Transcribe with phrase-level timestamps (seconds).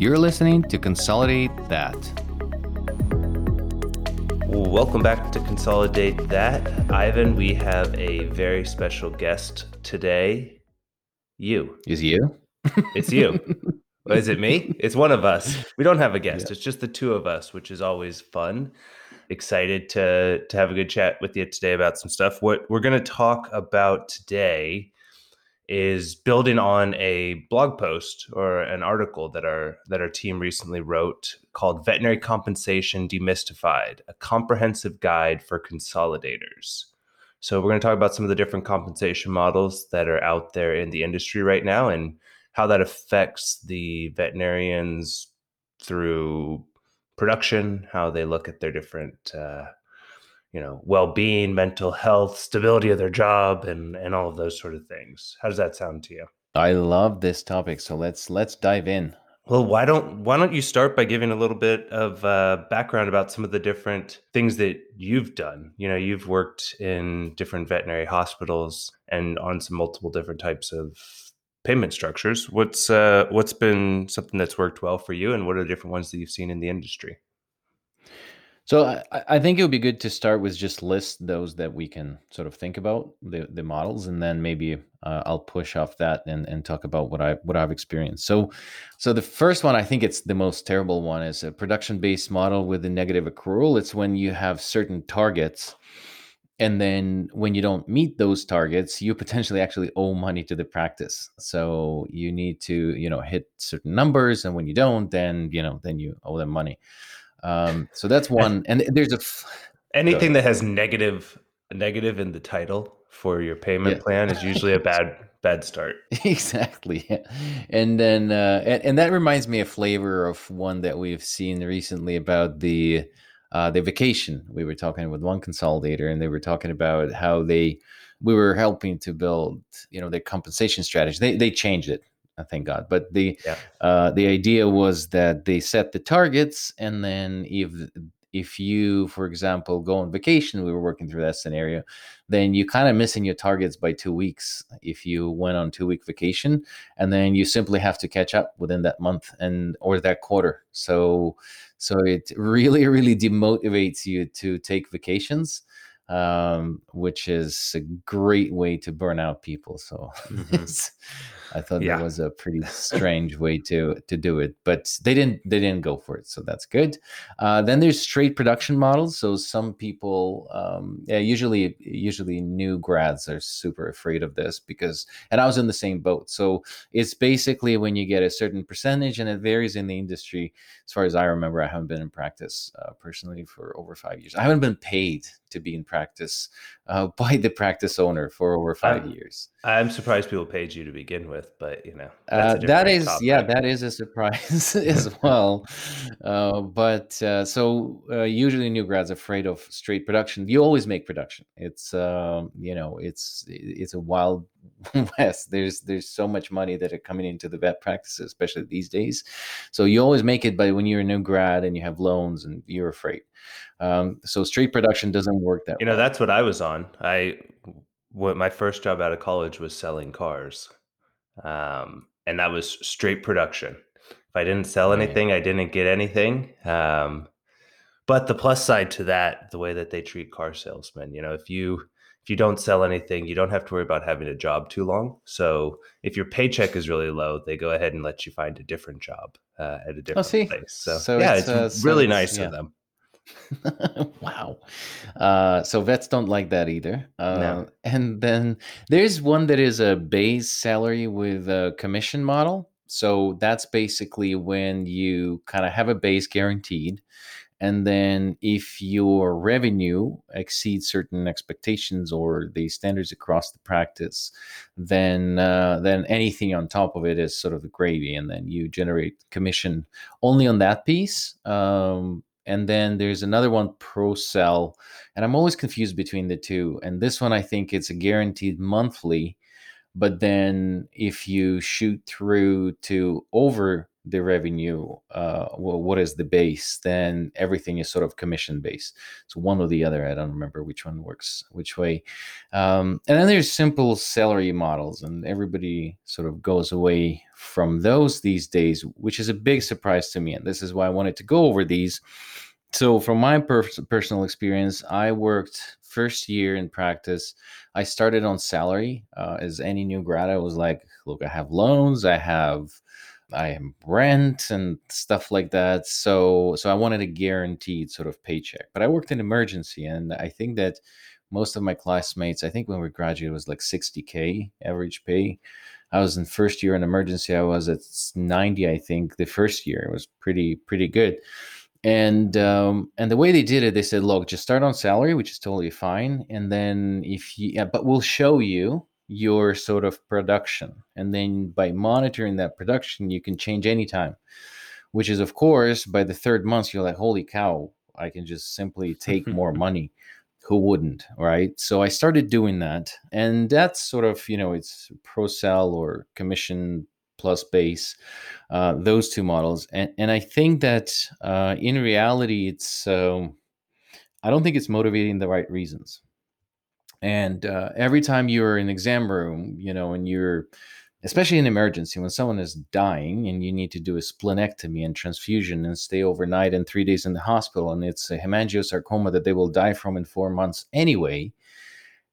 [0.00, 1.94] You're listening to Consolidate That.
[4.46, 6.90] Welcome back to Consolidate That.
[6.90, 10.62] Ivan, we have a very special guest today.
[11.36, 11.76] You.
[11.86, 12.34] Is you?
[12.94, 13.38] It's you.
[14.08, 14.74] is it me?
[14.80, 15.62] It's one of us.
[15.76, 16.46] We don't have a guest.
[16.46, 16.52] Yeah.
[16.52, 18.72] It's just the two of us, which is always fun.
[19.28, 22.40] Excited to to have a good chat with you today about some stuff.
[22.40, 24.92] What we're going to talk about today
[25.70, 30.80] is building on a blog post or an article that our that our team recently
[30.80, 36.86] wrote called Veterinary Compensation Demystified: A Comprehensive Guide for Consolidators.
[37.38, 40.52] So we're going to talk about some of the different compensation models that are out
[40.52, 42.16] there in the industry right now and
[42.52, 45.28] how that affects the veterinarians
[45.82, 46.64] through
[47.16, 49.66] production, how they look at their different uh,
[50.52, 54.74] you know well-being mental health stability of their job and and all of those sort
[54.74, 55.36] of things.
[55.40, 56.26] How does that sound to you?
[56.54, 59.14] I love this topic so let's let's dive in.
[59.46, 63.08] Well why don't why don't you start by giving a little bit of uh, background
[63.08, 65.72] about some of the different things that you've done?
[65.76, 70.96] You know you've worked in different veterinary hospitals and on some multiple different types of
[71.64, 72.50] payment structures.
[72.50, 75.92] What's uh, what's been something that's worked well for you and what are the different
[75.92, 77.18] ones that you've seen in the industry
[78.70, 81.74] so I, I think it would be good to start with just list those that
[81.74, 85.74] we can sort of think about the, the models, and then maybe uh, I'll push
[85.74, 88.26] off that and, and talk about what I what I've experienced.
[88.26, 88.52] So,
[88.96, 92.30] so the first one I think it's the most terrible one is a production based
[92.30, 93.76] model with a negative accrual.
[93.76, 95.74] It's when you have certain targets,
[96.60, 100.64] and then when you don't meet those targets, you potentially actually owe money to the
[100.64, 101.28] practice.
[101.40, 105.60] So you need to you know hit certain numbers, and when you don't, then you
[105.60, 106.78] know then you owe them money.
[107.42, 108.64] Um, so that's one.
[108.66, 111.38] And there's a f- anything that has negative
[111.72, 114.02] negative in the title for your payment yeah.
[114.02, 115.96] plan is usually a bad bad start.
[116.24, 117.08] exactly.
[117.70, 121.62] And then uh, and, and that reminds me a flavor of one that we've seen
[121.64, 123.04] recently about the
[123.52, 124.44] uh, the vacation.
[124.48, 127.78] We were talking with one consolidator, and they were talking about how they
[128.22, 131.18] we were helping to build you know their compensation strategy.
[131.18, 132.02] They they changed it
[132.44, 132.86] thank God.
[132.88, 133.56] But the yeah.
[133.80, 137.72] uh, the idea was that they set the targets, and then if
[138.32, 141.82] if you, for example, go on vacation, we were working through that scenario,
[142.28, 145.86] then you kind of missing your targets by two weeks if you went on two
[145.86, 146.62] week vacation,
[146.96, 150.64] and then you simply have to catch up within that month and or that quarter.
[150.72, 151.36] So
[151.76, 155.62] so it really really demotivates you to take vacations
[156.10, 159.78] um, which is a great way to burn out people.
[159.78, 161.56] So mm-hmm.
[161.56, 161.96] I thought yeah.
[161.96, 165.82] that was a pretty strange way to to do it, but they didn't they didn't
[165.82, 166.98] go for it, so that's good.
[167.38, 169.18] Uh, then there's straight production models.
[169.18, 175.06] So some people, um, yeah, usually usually new grads are super afraid of this because,
[175.30, 176.28] and I was in the same boat.
[176.28, 180.52] So it's basically when you get a certain percentage, and it varies in the industry.
[180.86, 184.20] As far as I remember, I haven't been in practice uh, personally for over five
[184.20, 184.34] years.
[184.34, 186.48] I haven't been paid to be in practice
[186.86, 189.48] uh, by the practice owner for over 5 I'm, years.
[189.64, 193.26] I'm surprised people paid you to begin with, but you know uh, that is topic.
[193.26, 195.66] yeah that is a surprise as well.
[196.24, 200.48] Uh, but uh, so uh, usually new grads afraid of straight production.
[200.48, 201.44] You always make production.
[201.56, 204.46] It's um, you know it's it's a wild
[205.18, 205.50] west.
[205.50, 209.24] There's there's so much money that are coming into the vet practices, especially these days.
[209.70, 212.44] So you always make it, but when you're a new grad and you have loans
[212.44, 213.22] and you're afraid.
[213.80, 215.76] Um, so straight production doesn't work that.
[215.80, 216.86] You know, that's what I was on.
[217.00, 217.38] I
[218.12, 220.68] what my first job out of college was selling cars,
[221.44, 223.76] um, and that was straight production.
[224.10, 226.50] If I didn't sell anything, I didn't get anything.
[226.64, 227.26] Um,
[228.06, 231.34] but the plus side to that, the way that they treat car salesmen, you know,
[231.34, 231.82] if you
[232.30, 235.16] you don't sell anything, you don't have to worry about having a job too long.
[235.24, 238.62] So if your paycheck is really low, they go ahead and let you find a
[238.62, 240.72] different job uh, at a oh, different oh, place.
[240.72, 242.44] So, so yeah, it's, it's uh, really so nice yeah.
[242.44, 242.72] of them.
[244.20, 244.58] wow.
[245.16, 247.08] Uh, so vets don't like that either.
[247.18, 247.68] Uh, no.
[247.84, 248.56] And then
[248.88, 252.70] there's one that is a base salary with a commission model.
[252.86, 257.02] So that's basically when you kind of have a base guaranteed.
[257.60, 264.32] And then if your revenue exceeds certain expectations or the standards across the practice,
[264.76, 268.48] then uh, then anything on top of it is sort of the gravy, and then
[268.48, 269.84] you generate commission
[270.22, 271.34] only on that piece.
[271.44, 274.74] Um, and then there's another one pro sal
[275.14, 278.58] and i'm always confused between the two and this one i think it's a guaranteed
[278.58, 279.36] monthly
[279.94, 286.78] but then if you shoot through to over the revenue, uh, what is the base,
[286.82, 288.96] then everything is sort of commission based.
[289.26, 290.08] So one or the other.
[290.08, 292.02] I don't remember which one works which way.
[292.52, 298.20] Um, and then there's simple salary models, and everybody sort of goes away from those
[298.20, 300.34] these days, which is a big surprise to me.
[300.34, 302.00] And this is why I wanted to go over these.
[302.72, 307.34] So, from my per- personal experience, I worked first year in practice.
[307.74, 309.04] I started on salary.
[309.16, 312.70] Uh, as any new grad, I was like, look, I have loans, I have
[313.32, 315.86] I am rent and stuff like that.
[315.86, 318.66] So so I wanted a guaranteed sort of paycheck.
[318.72, 320.78] But I worked in emergency and I think that
[321.30, 325.38] most of my classmates, I think when we graduated was like 60k average pay.
[325.92, 327.34] I was in first year in emergency.
[327.34, 327.80] I was at
[328.14, 329.84] 90, I think, the first year.
[329.88, 331.18] It was pretty pretty good.
[331.82, 335.14] And um, and the way they did it, they said, look, just start on salary,
[335.14, 336.26] which is totally fine.
[336.28, 340.72] And then if you yeah, but we'll show you your sort of production.
[340.94, 344.14] And then by monitoring that production, you can change anytime,
[344.92, 348.54] which is, of course, by the third month, you're like, holy cow, I can just
[348.54, 349.90] simply take more money.
[350.44, 351.58] Who wouldn't, right?
[351.58, 352.92] So I started doing that.
[353.12, 356.86] And that's sort of, you know, it's pro sal or commission
[357.18, 357.96] plus base,
[358.50, 359.66] uh, those two models.
[359.72, 363.34] And, and I think that uh, in reality, it's, um,
[364.22, 366.00] I don't think it's motivating the right reasons
[367.02, 370.48] and uh, every time you're in exam room, you know, and you're,
[371.02, 374.94] especially in emergency, when someone is dying and you need to do a splenectomy and
[374.94, 379.24] transfusion and stay overnight and three days in the hospital, and it's a hemangiosarcoma that
[379.24, 381.32] they will die from in four months anyway,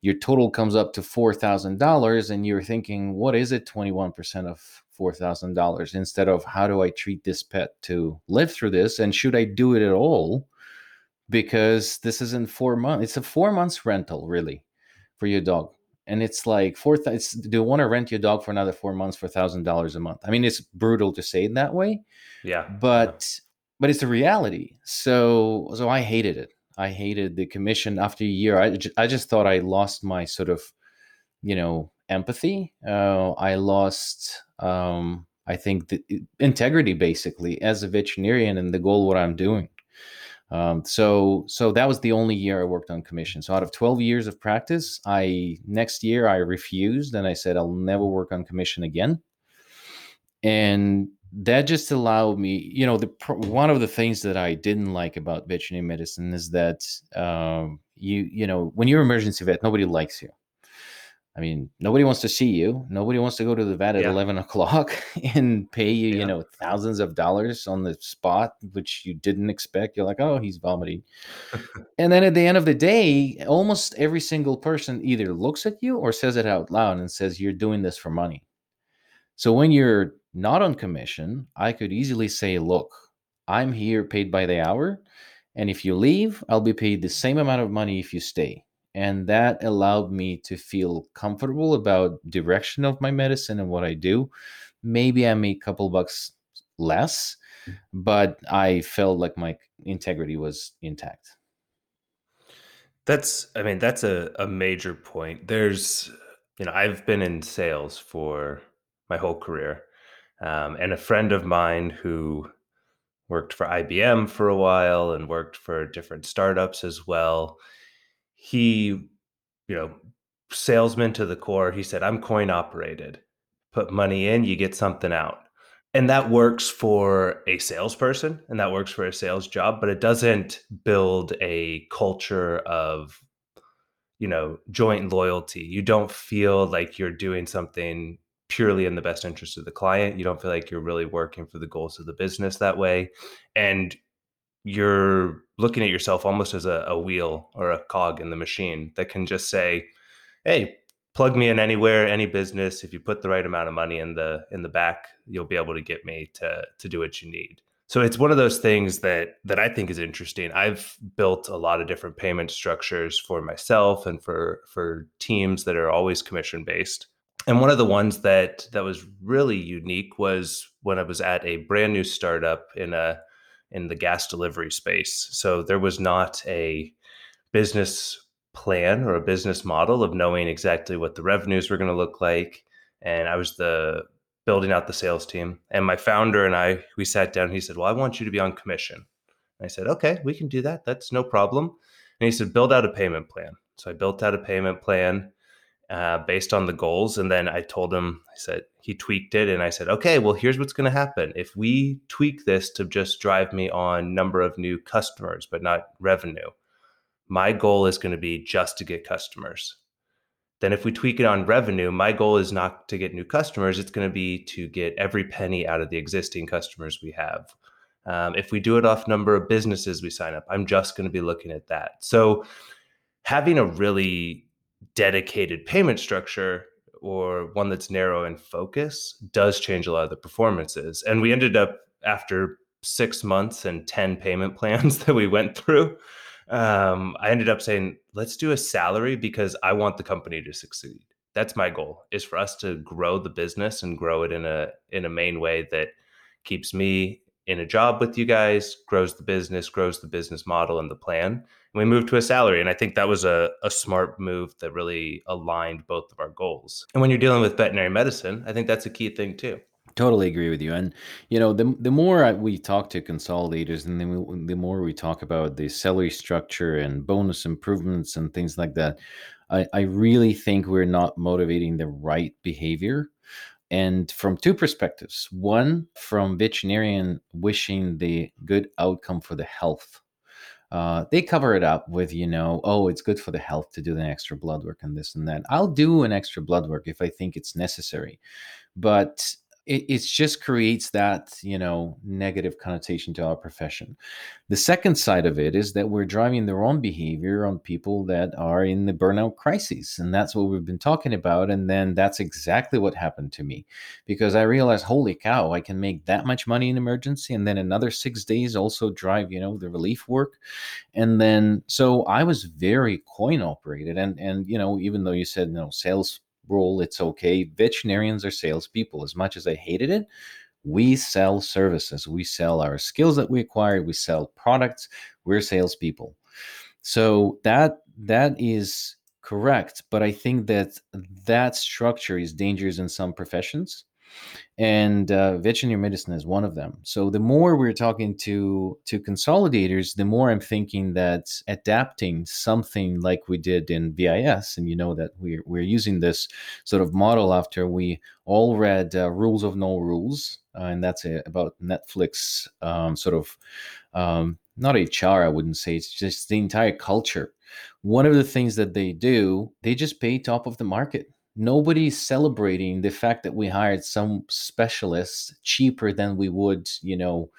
[0.01, 3.66] your total comes up to $4,000 and you're thinking, what is it?
[3.66, 9.00] 21% of $4,000 instead of how do I treat this pet to live through this?
[9.00, 10.48] And should I do it at all?
[11.30, 13.04] Because this is in four months.
[13.04, 14.62] It's a four months rental, really
[15.18, 15.72] for your dog.
[16.06, 18.94] And it's like four th- do you want to rent your dog for another four
[18.94, 20.19] months for a thousand dollars a month.
[20.24, 22.02] I mean it's brutal to say it that way
[22.44, 23.44] yeah but yeah.
[23.80, 24.75] but it's a reality.
[24.86, 26.54] So so i hated it.
[26.78, 28.00] I hated the commission.
[28.00, 30.62] After a year i, I just thought i lost my sort of
[31.42, 32.74] you know empathy.
[32.88, 36.02] Uh, i lost um i think the
[36.40, 39.69] integrity basically as a veterinarian and the goal what i'm doing
[40.49, 43.41] um, so so that was the only year I worked on commission.
[43.41, 47.57] So out of 12 years of practice, I next year I refused and I said
[47.57, 49.21] I'll never work on commission again.
[50.44, 54.94] And that just allowed me, you know, the one of the things that I didn't
[54.94, 56.79] like about veterinary medicine is that
[57.15, 60.29] um, you you know when you're emergency vet, nobody likes you.
[61.38, 62.88] I mean, nobody wants to see you.
[62.89, 64.10] Nobody wants to go to the vet at yeah.
[64.10, 64.92] 11 o'clock
[65.36, 66.16] and pay you, yeah.
[66.16, 69.95] you know, thousands of dollars on the spot, which you didn't expect.
[69.95, 71.04] You're like, oh, he's vomiting.
[72.00, 75.78] and then at the end of the day, almost every single person either looks at
[75.80, 78.44] you or says it out loud and says, you're doing this for money.
[79.36, 82.92] So when you're not on commission, I could easily say, look,
[83.48, 85.00] I'm here paid by the hour.
[85.56, 88.63] And if you leave, I'll be paid the same amount of money if you stay
[88.97, 93.94] and that allowed me to feel comfortable about direction of my medicine and what i
[93.94, 94.29] do.
[94.81, 96.31] Maybe i make a couple bucks
[96.77, 97.38] less
[97.94, 101.29] but i felt like my integrity was intact.
[103.05, 105.47] That's i mean that's a, a major point.
[105.47, 106.11] There's
[106.57, 108.61] you know i've been in sales for
[109.09, 109.83] my whole career
[110.41, 112.49] um, and a friend of mine who
[113.29, 117.57] worked for ibm for a while and worked for different startups as well
[118.38, 119.10] he, you
[119.75, 119.92] know,
[120.51, 121.72] salesman to the core.
[121.72, 123.19] He said, I'm coin operated.
[123.74, 125.39] Put money in, you get something out.
[125.94, 130.00] And that works for a salesperson and that works for a sales job, but it
[130.00, 133.19] doesn't build a culture of,
[134.19, 135.61] you know, joint loyalty.
[135.61, 138.19] You don't feel like you're doing something
[138.50, 140.18] purely in the best interest of the client.
[140.18, 143.09] You don't feel like you're really working for the goals of the business that way.
[143.56, 143.95] And
[144.68, 148.92] you're looking at yourself almost as a, a, wheel or a cog in the machine
[148.95, 149.86] that can just say,
[150.44, 150.76] "Hey,
[151.16, 152.83] plug me in anywhere, any business.
[152.83, 155.56] If you put the right amount of money in the in the back, you'll be
[155.56, 158.59] able to get me to to do what you need." So it's one of those
[158.59, 160.52] things that that I think is interesting.
[160.52, 165.78] I've built a lot of different payment structures for myself and for for teams that
[165.78, 167.07] are always commission based.
[167.47, 171.45] And one of the ones that that was really unique was when I was at
[171.45, 173.21] a brand new startup in a
[173.71, 175.28] in the gas delivery space.
[175.31, 176.94] So there was not a
[177.52, 181.95] business plan or a business model of knowing exactly what the revenues were going to
[181.95, 182.64] look like.
[183.02, 184.04] And I was the
[184.45, 185.59] building out the sales team.
[185.69, 187.52] And my founder and I, we sat down.
[187.52, 189.06] he said, Well, I want you to be on commission.
[189.59, 190.86] And I said, Okay, we can do that.
[190.86, 191.71] That's no problem.
[192.19, 193.52] And he said, Build out a payment plan.
[193.78, 195.31] So I built out a payment plan.
[195.89, 197.17] Uh, based on the goals.
[197.17, 199.49] And then I told him, I said, he tweaked it.
[199.49, 201.33] And I said, okay, well, here's what's going to happen.
[201.35, 205.87] If we tweak this to just drive me on number of new customers, but not
[205.99, 206.49] revenue,
[207.27, 209.77] my goal is going to be just to get customers.
[210.59, 213.77] Then if we tweak it on revenue, my goal is not to get new customers.
[213.77, 217.53] It's going to be to get every penny out of the existing customers we have.
[218.07, 221.07] Um, if we do it off number of businesses we sign up, I'm just going
[221.07, 221.91] to be looking at that.
[221.99, 222.45] So
[223.23, 224.46] having a really
[224.97, 226.66] dedicated payment structure
[227.01, 231.04] or one that's narrow in focus does change a lot of the performances.
[231.04, 235.95] And we ended up after six months and 10 payment plans that we went through.
[236.49, 240.51] Um, I ended up saying, let's do a salary because I want the company to
[240.51, 241.06] succeed.
[241.35, 244.69] That's my goal is for us to grow the business and grow it in a
[244.89, 245.89] in a main way that
[246.44, 250.80] keeps me in a job with you guys, grows the business, grows the business model
[250.80, 251.44] and the plan
[251.78, 252.60] we moved to a salary.
[252.60, 256.30] And I think that was a, a smart move that really aligned both of our
[256.30, 256.86] goals.
[256.94, 259.60] And when you're dealing with veterinary medicine, I think that's a key thing too.
[259.96, 260.74] Totally agree with you.
[260.74, 260.94] And
[261.30, 265.24] you know, the the more we talk to consolidators, and then the more we talk
[265.24, 269.00] about the salary structure and bonus improvements and things like that,
[269.50, 273.10] I, I really think we're not motivating the right behavior.
[273.72, 280.02] And from two perspectives: one, from veterinarian wishing the good outcome for the health
[280.71, 283.81] uh, they cover it up with you know oh it's good for the health to
[283.81, 285.44] do the extra blood work and this and that.
[285.50, 288.19] I'll do an extra blood work if i think it's necessary
[288.76, 289.36] but
[289.68, 293.95] it, it just creates that you know negative connotation to our profession.
[294.50, 298.33] The second side of it is that we're driving the wrong behavior on people that
[298.38, 302.21] are in the burnout crises and that's what we've been talking about and then that's
[302.21, 303.66] exactly what happened to me
[304.06, 307.57] because i realized holy cow i can make that much money in emergency and then
[307.57, 310.33] another six days also drive you know the relief work.
[310.94, 315.26] And then so i was very coin operated and and you know even though you
[315.26, 317.44] said you know sales role, it's okay.
[317.44, 319.04] Veterinarians are salespeople.
[319.04, 320.07] As much as I hated it,
[320.63, 322.07] we sell services.
[322.07, 324.89] We sell our skills that we acquire, We sell products.
[325.25, 326.16] We're salespeople.
[326.81, 329.83] So that that is correct.
[329.89, 330.80] But I think that
[331.25, 333.85] that structure is dangerous in some professions
[334.59, 336.78] and uh, veterinary medicine is one of them.
[336.81, 342.99] So the more we're talking to to consolidators, the more I'm thinking that adapting something
[343.02, 346.28] like we did in VIS, and you know that we're we're using this
[346.64, 351.06] sort of model after we all read uh, Rules of No Rules, uh, and that's
[351.06, 353.37] a, about Netflix um, sort of
[353.94, 355.76] um, not HR, I wouldn't say.
[355.76, 357.33] It's just the entire culture.
[357.83, 361.99] One of the things that they do, they just pay top of the market nobody's
[361.99, 367.29] celebrating the fact that we hired some specialists cheaper than we would, you know,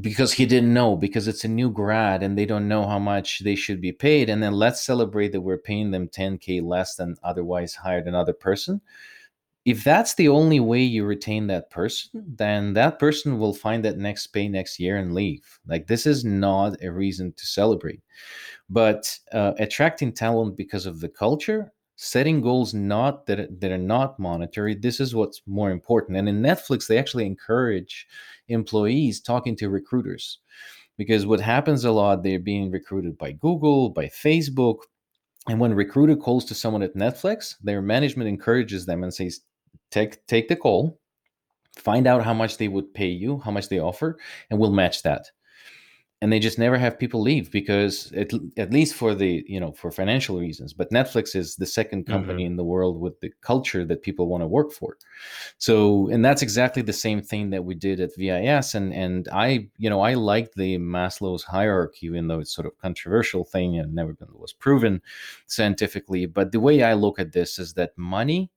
[0.00, 3.40] because he didn't know, because it's a new grad and they don't know how much
[3.40, 4.28] they should be paid.
[4.28, 8.80] And then let's celebrate that we're paying them 10K less than otherwise hired another person.
[9.64, 13.98] If that's the only way you retain that person, then that person will find that
[13.98, 15.58] next pay next year and leave.
[15.66, 18.00] Like, this is not a reason to celebrate.
[18.70, 24.20] But uh, attracting talent because of the culture setting goals not that that are not
[24.20, 26.16] monetary this is what's more important.
[26.16, 28.06] And in netflix they actually encourage
[28.46, 30.38] employees talking to recruiters
[30.96, 34.76] because what happens a lot they're being recruited by google by facebook
[35.48, 39.40] and when recruiter calls to someone at netflix their management encourages them and says
[39.90, 41.00] take take the call
[41.74, 44.16] find out how much they would pay you how much they offer
[44.50, 45.32] and we'll match that
[46.20, 49.72] and they just never have people leave because at, at least for the you know
[49.72, 52.52] for financial reasons but netflix is the second company mm-hmm.
[52.52, 54.96] in the world with the culture that people want to work for
[55.58, 59.68] so and that's exactly the same thing that we did at vis and and i
[59.76, 63.94] you know i like the maslow's hierarchy even though it's sort of controversial thing and
[63.94, 65.00] never been was proven
[65.46, 68.50] scientifically but the way i look at this is that money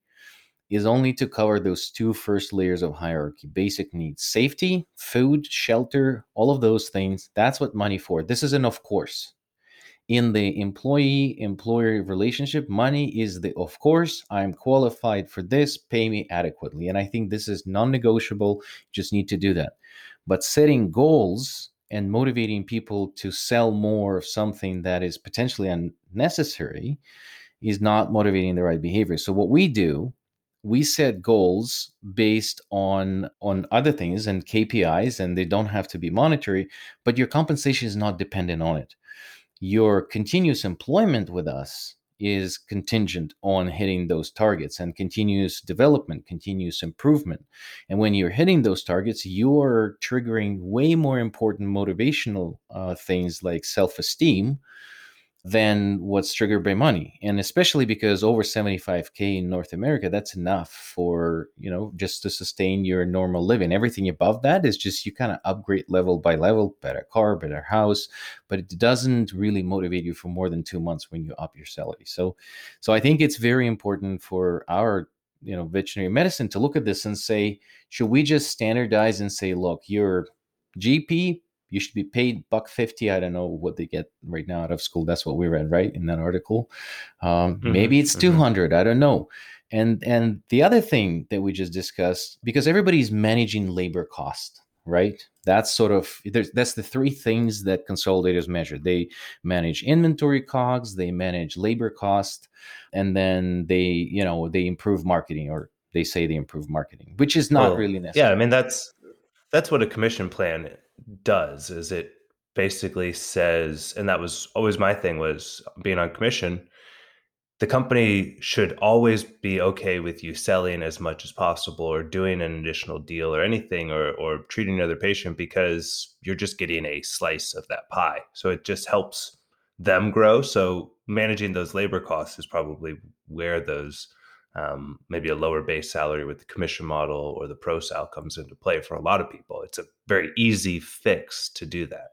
[0.72, 6.26] is only to cover those two first layers of hierarchy basic needs safety food shelter
[6.34, 7.30] all of those things.
[7.36, 8.24] That's what money for.
[8.24, 9.34] This is an of course.
[10.08, 16.10] In the employee employer relationship money is the of course i'm qualified for this pay
[16.10, 16.88] me adequately.
[16.88, 18.64] And i think this is non-negotiable.
[18.94, 19.74] Just need to do that.
[20.26, 26.98] But setting goals and motivating people to sell more of something that is potentially unnecessary
[27.62, 29.18] is not motivating the right behavior.
[29.18, 30.14] So what we do
[30.64, 35.98] we set goals based on on other things and KPIs and they don't have to
[35.98, 36.68] be monetary
[37.04, 38.96] but your compensation is not dependent on it.
[39.60, 46.84] Your continuous employment with us is contingent on hitting those targets and continuous development continuous
[46.84, 47.44] improvement.
[47.90, 53.66] And when you're hitting those targets you're triggering way more important motivational uh, things like
[53.66, 54.60] self-esteem
[55.44, 57.18] than what's triggered by money.
[57.24, 62.30] And especially because over 75k in north america that's enough for you know just to
[62.30, 63.74] sustain your normal living.
[63.74, 67.64] Everything above that is just you kind of upgrade level by level better car better
[67.64, 68.08] house
[68.48, 71.66] but it doesn't really motivate you for more than two months when you up your
[71.66, 72.04] salary.
[72.06, 72.36] So
[72.80, 75.10] so i think it's very important for our
[75.42, 79.32] you know veterinary medicine to look at this and say should we just standardize and
[79.32, 80.28] say look your
[80.80, 81.42] gp
[81.72, 84.72] you should be paid buck 50 i don't know what they get right now out
[84.72, 85.06] of school.
[85.06, 86.70] That's what we read right in that article.
[87.22, 88.38] Um, mm-hmm, maybe it's mm-hmm.
[88.38, 89.30] 200 i don't know.
[89.74, 95.24] And and the other thing that we just discussed because everybody's managing labor cost right?
[95.46, 96.20] That's sort of
[96.54, 98.80] that's the three things that consolidators measure.
[98.80, 99.10] They
[99.44, 102.50] manage inventory cogs they manage labor cost
[102.94, 107.36] and then they you know they improve marketing or they say they improve marketing which
[107.36, 108.28] is not well, really necessary.
[108.28, 108.94] Yeah i mean that's
[109.52, 110.70] that's what a commission plan
[111.24, 112.14] does is it
[112.56, 116.62] basically says and that was always my thing was being on commission
[117.62, 122.42] the company should always be okay with you selling as much as possible or doing
[122.42, 127.04] an additional deal or anything or, or treating another patient because you're just getting a
[127.04, 128.18] slice of that pie.
[128.34, 129.38] So it just helps
[129.78, 130.42] them grow.
[130.42, 132.96] So managing those labor costs is probably
[133.28, 134.08] where those
[134.56, 138.38] um, maybe a lower base salary with the commission model or the pro sal comes
[138.38, 139.62] into play for a lot of people.
[139.62, 142.12] It's a very easy fix to do that.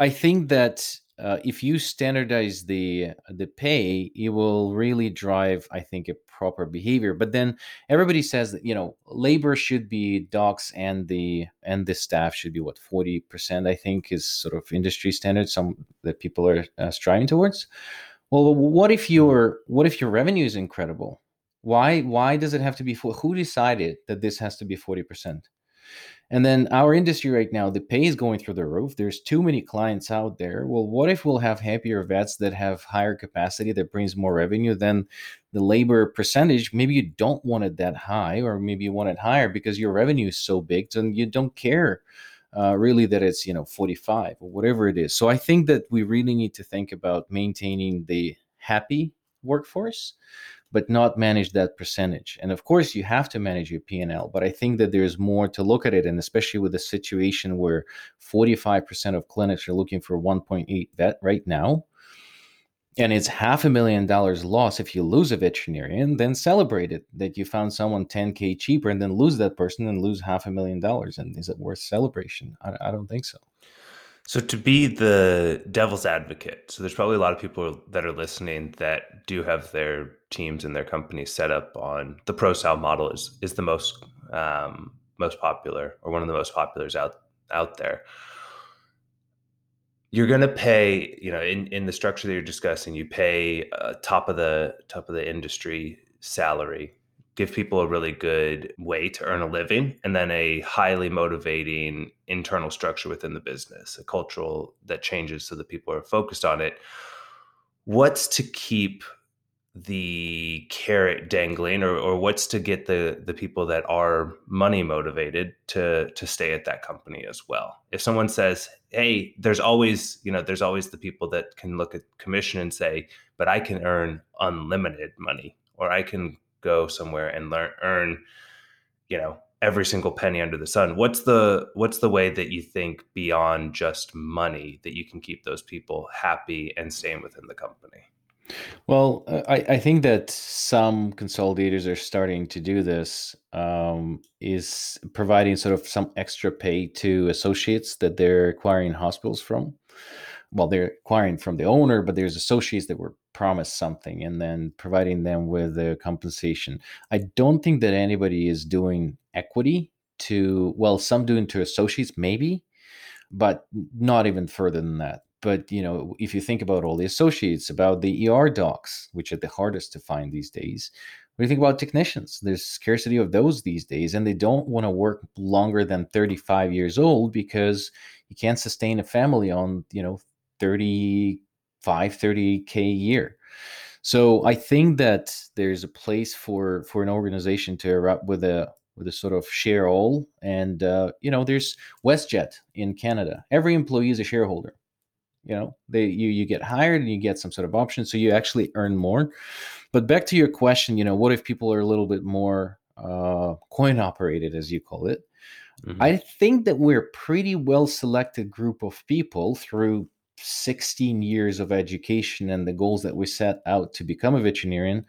[0.00, 5.80] I think that uh, if you standardize the the pay, it will really drive, I
[5.80, 7.14] think, a proper behavior.
[7.14, 7.56] But then
[7.88, 12.52] everybody says that you know labor should be docs and the and the staff should
[12.52, 13.66] be what forty percent.
[13.66, 15.48] I think is sort of industry standard.
[15.48, 17.66] Some that people are uh, striving towards.
[18.30, 21.22] Well, what if your what if your revenue is incredible?
[21.66, 24.76] Why why does it have to be for who decided that this has to be
[24.76, 25.40] 40%?
[26.30, 28.94] And then our industry right now, the pay is going through the roof.
[28.94, 30.64] There's too many clients out there.
[30.64, 34.76] Well, what if we'll have happier vets that have higher capacity that brings more revenue
[34.76, 35.08] than
[35.52, 36.72] the labor percentage?
[36.72, 39.92] Maybe you don't want it that high, or maybe you want it higher because your
[39.92, 42.02] revenue is so big and you don't care
[42.56, 45.16] uh, really that it's you know 45 or whatever it is.
[45.16, 50.14] So I think that we really need to think about maintaining the happy workforce
[50.72, 52.38] but not manage that percentage.
[52.42, 55.48] And of course, you have to manage your P&L, but I think that there's more
[55.48, 57.84] to look at it, and especially with a situation where
[58.20, 61.84] 45% of clinics are looking for 1.8 vet right now,
[62.98, 67.04] and it's half a million dollars loss if you lose a veterinarian, then celebrate it
[67.14, 70.50] that you found someone 10k cheaper, and then lose that person and lose half a
[70.50, 71.18] million dollars.
[71.18, 72.56] And is it worth celebration?
[72.62, 73.38] I, I don't think so.
[74.26, 78.12] So to be the devil's advocate, so there's probably a lot of people that are
[78.12, 82.76] listening that do have their teams and their companies set up on the pro sal
[82.76, 87.14] model is is the most um, most popular or one of the most populars out
[87.52, 88.02] out there.
[90.10, 93.68] You're going to pay, you know, in, in the structure that you're discussing, you pay
[93.78, 96.94] uh, top of the top of the industry salary
[97.36, 102.10] give people a really good way to earn a living and then a highly motivating
[102.26, 106.60] internal structure within the business a cultural that changes so that people are focused on
[106.60, 106.78] it.
[107.84, 109.04] What's to keep
[109.74, 115.52] the carrot dangling or, or what's to get the the people that are money motivated
[115.66, 117.76] to to stay at that company as well?
[117.92, 121.94] If someone says hey there's always you know there's always the people that can look
[121.94, 127.28] at commission and say but i can earn unlimited money or i can go somewhere
[127.28, 128.18] and learn earn
[129.08, 130.96] you know every single penny under the sun.
[130.96, 135.44] What's the what's the way that you think beyond just money that you can keep
[135.44, 138.04] those people happy and staying within the company?
[138.86, 145.56] Well i, I think that some consolidators are starting to do this um, is providing
[145.56, 149.74] sort of some extra pay to associates that they're acquiring hospitals from
[150.52, 154.72] well they're acquiring from the owner but there's associates that were promised something and then
[154.78, 156.80] providing them with the compensation.
[157.10, 162.64] I don't think that anybody is doing equity to well some doing to associates maybe
[163.30, 163.66] but
[163.98, 165.24] not even further than that.
[165.42, 169.32] But you know if you think about all the associates about the er docs which
[169.32, 170.90] are the hardest to find these days
[171.36, 172.40] what do you think about technicians?
[172.40, 176.72] There's scarcity of those these days and they don't want to work longer than 35
[176.72, 177.92] years old because
[178.30, 180.18] you can't sustain a family on you know
[180.60, 183.36] 35 30k a year.
[184.02, 188.72] So i think that there's a place for for an organization to erupt with a
[188.96, 193.44] with a sort of share all and uh, you know there's westjet in canada.
[193.50, 194.74] Every employee is a shareholder
[195.46, 195.76] you know?
[195.88, 198.70] They you you get hired and you get some sort of option so you actually
[198.74, 199.30] earn more.
[199.92, 202.78] But back to your question you know what if people are a little bit more
[202.96, 205.22] uh, coin operated as you call it?
[205.84, 206.00] Mm-hmm.
[206.00, 211.72] i think that we're a pretty well selected group of people through 16 years of
[211.72, 215.04] education and the goals that we set out to become a veterinarian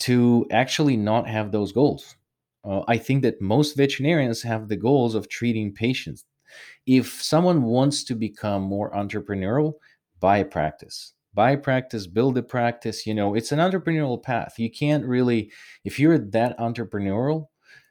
[0.00, 2.16] to actually not have those goals.
[2.64, 6.24] Uh, I think that most veterinarians have the goals of treating patients.
[6.86, 9.74] If someone wants to become more entrepreneurial,
[10.20, 11.14] buy a practice.
[11.34, 13.06] Buy a practice, build a practice.
[13.06, 14.54] You know, it's an entrepreneurial path.
[14.58, 15.52] You can't really,
[15.84, 17.46] if you're that entrepreneurial,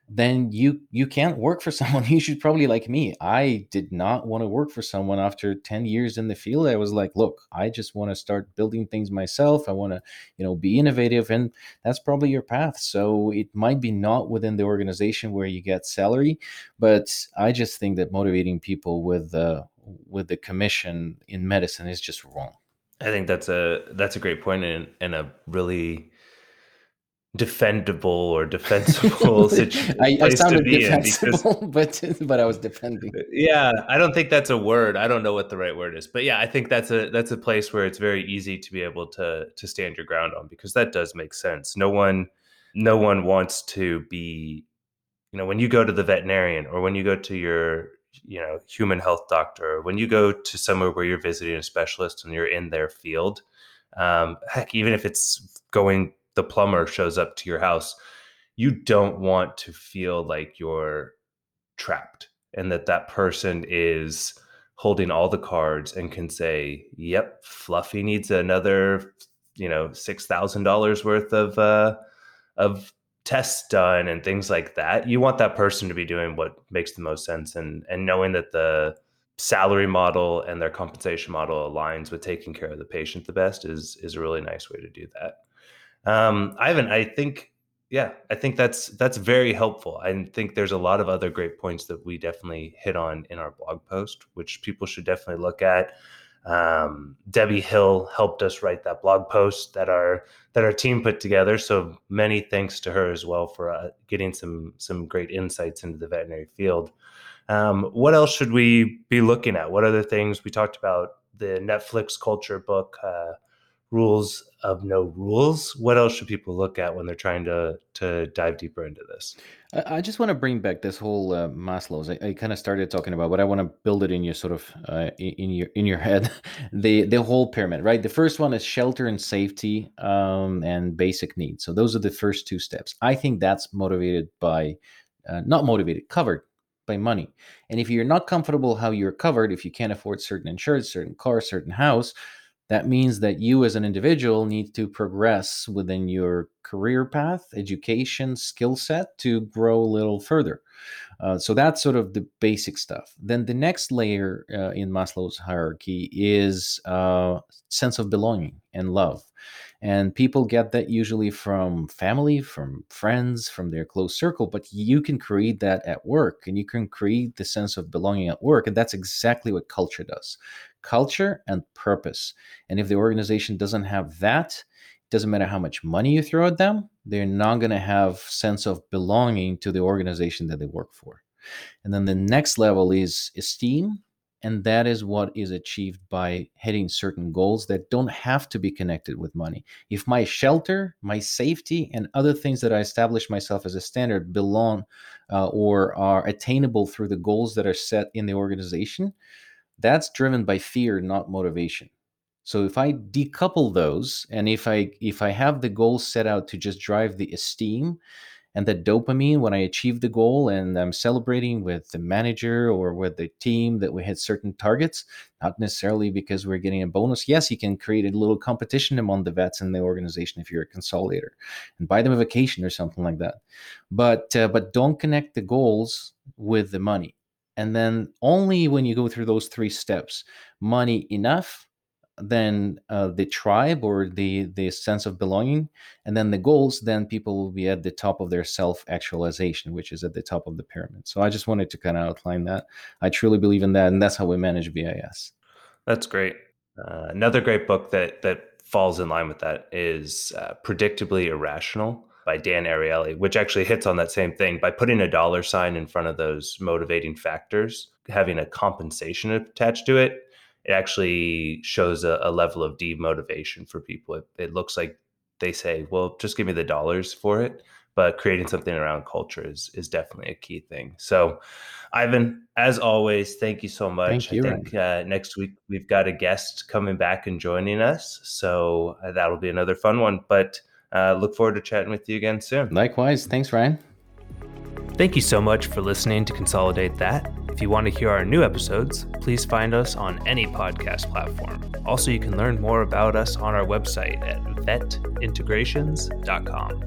[0.09, 2.05] then you you can't work for someone.
[2.05, 5.85] You should probably like me i did not want to work for someone after 10
[5.85, 6.67] years in the field.
[6.67, 9.67] I was like look i just want to start building things myself.
[9.67, 10.01] I want to
[10.37, 11.51] you know be innovative and
[11.83, 12.77] that's probably your path.
[12.79, 16.39] So it might be not within the organization where you get salary
[16.79, 19.63] but i just think that motivating people with uh,
[20.07, 22.53] with the commission in medicine is just wrong.
[22.99, 26.11] I think that's a that's a great point and, and a really
[27.35, 29.95] defendable or defensible situation.
[30.01, 33.11] I, I sounded defensible, because, but but I was defending.
[33.31, 34.95] Yeah, I don't think that's a word.
[34.95, 37.31] I don't know what the right word is, but yeah, I think that's a that's
[37.31, 40.47] a place where it's very easy to be able to to stand your ground on
[40.47, 41.75] because that does make sense.
[41.75, 42.27] No one
[42.73, 44.65] no one wants to be,
[45.31, 47.89] you know, when you go to the veterinarian or when you go to your
[48.23, 52.23] you know human health doctor, when you go to somewhere where you're visiting a specialist
[52.23, 53.41] and you're in their field.
[53.95, 57.93] Um, heck, even if it's going the plumber shows up to your house,
[58.55, 61.11] you don't want to feel like you're
[61.77, 64.33] trapped and that that person is
[64.75, 69.13] holding all the cards and can say, "Yep, Fluffy needs another,
[69.55, 71.97] you know, six thousand dollars worth of uh,
[72.57, 72.93] of
[73.25, 76.93] tests done and things like that." You want that person to be doing what makes
[76.93, 78.95] the most sense, and and knowing that the
[79.39, 83.65] salary model and their compensation model aligns with taking care of the patient the best
[83.65, 85.35] is is a really nice way to do that.
[86.07, 87.51] Um, Ivan, I think,
[87.89, 89.99] yeah, I think that's that's very helpful.
[90.01, 93.39] I think there's a lot of other great points that we definitely hit on in
[93.39, 95.93] our blog post, which people should definitely look at.
[96.45, 101.19] Um, Debbie Hill helped us write that blog post that our that our team put
[101.19, 101.57] together.
[101.57, 105.97] So many thanks to her as well for uh, getting some some great insights into
[105.97, 106.91] the veterinary field.
[107.49, 109.71] Um, what else should we be looking at?
[109.71, 111.09] What other things we talked about?
[111.37, 113.33] The Netflix culture book, uh,
[113.91, 115.75] rules of no rules?
[115.75, 119.35] What else should people look at when they're trying to to dive deeper into this?
[119.73, 122.89] I, just want to bring back this whole uh, maslow's i, I kind of started
[122.89, 125.67] talking about but i want to build it in your sort of uh, in your
[125.75, 126.31] in your head.
[126.73, 128.01] The the whole pyramid right?
[128.01, 131.63] The first one is shelter and safety um, and basic needs.
[131.63, 132.95] So those are the first two steps.
[133.01, 134.75] I think that's motivated by
[135.27, 136.43] uh, not motivated covered
[136.87, 137.29] by money.
[137.69, 141.15] And if you're not comfortable how you're covered if you can't afford certain insurance certain
[141.15, 142.13] car certain house
[142.69, 148.35] that means that you as an individual need to progress within your career path education
[148.35, 150.61] skill set to grow a little further.
[151.19, 153.15] Uh, so that's sort of the basic stuff.
[153.21, 159.23] Then the next layer uh, in maslow's hierarchy is uh, sense of belonging and love.
[159.81, 165.01] And people get that usually from family from friends from their close circle but you
[165.01, 168.65] can create that at work and you can create the sense of belonging at work
[168.67, 170.37] and that's exactly what culture does
[170.87, 172.33] culture and purpose.
[172.69, 174.63] And if the organization doesn't have that,
[175.03, 178.19] it doesn't matter how much money you throw at them, they're not going to have
[178.19, 181.23] sense of belonging to the organization that they work for.
[181.83, 183.99] And then the next level is esteem,
[184.43, 188.71] and that is what is achieved by hitting certain goals that don't have to be
[188.71, 189.65] connected with money.
[189.89, 194.31] If my shelter, my safety, and other things that I establish myself as a standard
[194.31, 194.83] belong
[195.31, 199.13] uh, or are attainable through the goals that are set in the organization,
[199.79, 201.89] that's driven by fear not motivation.
[202.43, 206.47] So if i decouple those and if i if i have the goal set out
[206.47, 207.99] to just drive the esteem
[208.55, 212.93] and the dopamine when i achieve the goal and i'm celebrating with the manager or
[212.93, 215.03] with the team that we hit certain targets
[215.43, 217.27] not necessarily because we're getting a bonus.
[217.27, 220.63] Yes you can create a little competition among the vets in the organization if you're
[220.63, 221.31] a consolidator
[221.79, 223.35] and buy them a vacation or something like that.
[223.91, 227.16] But uh, but don't connect the goals with the money
[227.57, 230.23] and then only when you go through those three steps
[230.61, 231.67] money enough
[232.19, 235.69] then uh, the tribe or the the sense of belonging
[236.05, 239.73] and then the goals then people will be at the top of their self actualization
[239.73, 241.07] which is at the top of the pyramid.
[241.07, 242.65] So i just wanted to kind of outline that.
[243.01, 245.33] I truly believe in that and that's how we manage vis
[245.85, 246.35] that's great.
[246.77, 252.06] Uh, another great book that that falls in line with that is uh, predictably irrational
[252.27, 255.77] by Dan Ariely, which actually hits on that same thing by putting a dollar sign
[255.77, 260.19] in front of those motivating factors, having a compensation attached to it.
[260.65, 264.15] It actually shows a, a level of demotivation for people.
[264.15, 264.99] It, it looks like
[265.39, 267.63] they say, "Well, just give me the dollars for it."
[267.95, 270.93] but creating something around culture is is definitely a key thing.
[270.97, 271.39] So,
[271.93, 274.29] Ivan, as always, thank you so much.
[274.29, 277.81] Thank you, I think uh, next week we've got a guest coming back and joining
[277.81, 280.19] us, so uh, that'll be another fun one.
[280.29, 280.61] But
[280.93, 282.69] uh, look forward to chatting with you again soon.
[282.69, 283.79] Likewise, thanks, Ryan.
[284.95, 287.31] Thank you so much for listening to Consolidate That.
[287.49, 291.63] If you want to hear our new episodes, please find us on any podcast platform.
[291.85, 296.83] Also, you can learn more about us on our website at vetintegrations.com.